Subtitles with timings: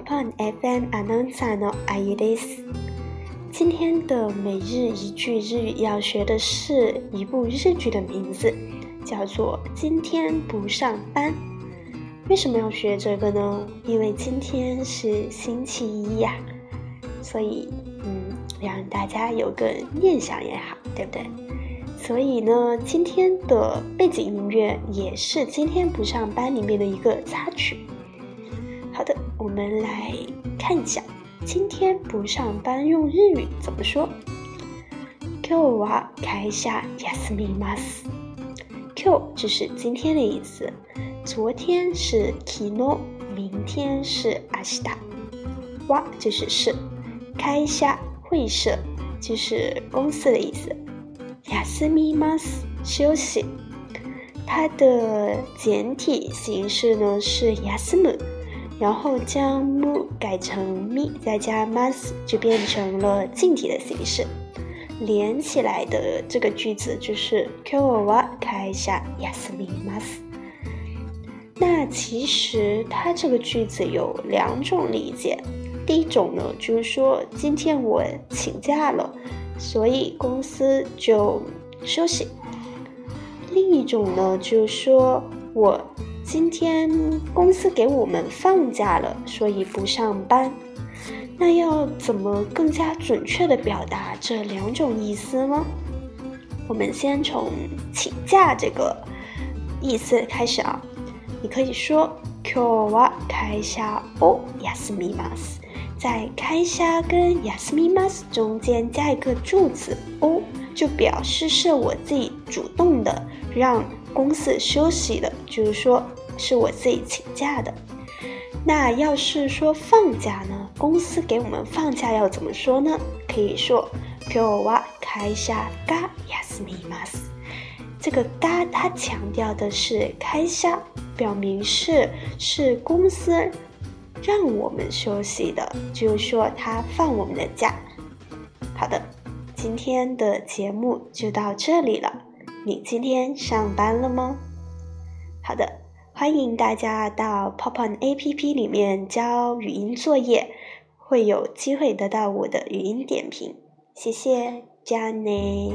[0.00, 2.64] FM アナウンサーのあゆです。
[3.52, 8.52] 今天的每日一句日语要学的是一部日剧的名字，
[9.04, 11.32] 叫做《今天不上班》。
[12.28, 13.66] 为什么要学这个呢？
[13.84, 16.34] 因为今天是星期一呀，
[17.22, 17.68] 所以
[18.02, 21.26] 嗯，让大家有个念想也好，对不对？
[21.98, 27.86] 所以呢，今天的背景音乐也是今天不上班里面的一个插曲。
[28.92, 30.14] 好的，我们来
[30.58, 31.02] 看一下，
[31.44, 34.08] 今天不上班用日语怎么说？
[35.42, 38.04] Q は开下休みます。
[38.94, 40.72] Q 就是今天的意思，
[41.24, 42.98] 昨天是 kino，
[43.34, 45.86] 明天是明日。
[45.88, 46.74] 哇就是是，
[47.38, 48.76] 开下会社
[49.20, 50.74] 就是公司的意思。
[51.44, 53.44] 休みます休息，
[54.46, 58.18] 它的简体形式呢是休む。
[58.81, 64.25] 然后将 mu 改成 mi，再加 mas 就变成了近体的形式，
[65.01, 70.01] 连起来的这个句子就是 k o wa kaisha yasumi mas。
[71.59, 75.37] 那其实它这个句子有两种理解，
[75.85, 79.13] 第一种呢就是说今天我请假了，
[79.59, 81.39] 所以公司就
[81.83, 82.25] 休息；
[83.51, 85.23] 另一种呢就是说
[85.53, 85.79] 我。
[86.30, 86.90] 今天
[87.32, 90.52] 公司给我们放假了，所以不上班。
[91.38, 95.64] 那要怎么更加准确的表达这两种意思呢？
[96.66, 97.52] 我们先从
[97.92, 98.96] 请假这个
[99.80, 100.80] 意思开始啊。
[101.42, 102.10] 你可以说
[102.42, 103.82] 今日は会社
[104.20, 105.58] を休みます，
[105.98, 110.42] 在开下跟休みます中间加一个助词を，
[110.74, 113.22] 就表示是我自己主动的
[113.54, 116.02] 让 公司休息的，就是说。
[116.38, 117.72] 是我自己请假的。
[118.62, 120.68] 那要是说放假呢？
[120.76, 123.00] 公司给我们放假要怎么说呢？
[123.26, 123.88] 可以说
[124.28, 125.54] 今日は会社
[125.86, 127.30] が休みます。
[127.98, 130.78] 这个“が”它强调的是开销，
[131.16, 133.50] 表明是是公司
[134.22, 137.74] 让我们休息的，就是说他放我们的假。
[138.74, 139.00] 好的，
[139.54, 142.12] 今天的节目就到这里了。
[142.63, 144.37] 你今天上班了吗？
[145.43, 145.81] 好的。
[146.13, 150.53] 欢迎大家到 Popon A P P 里面交语音作业，
[150.97, 153.55] 会有机会得到我的语音点评。
[153.95, 155.71] 谢谢，加内。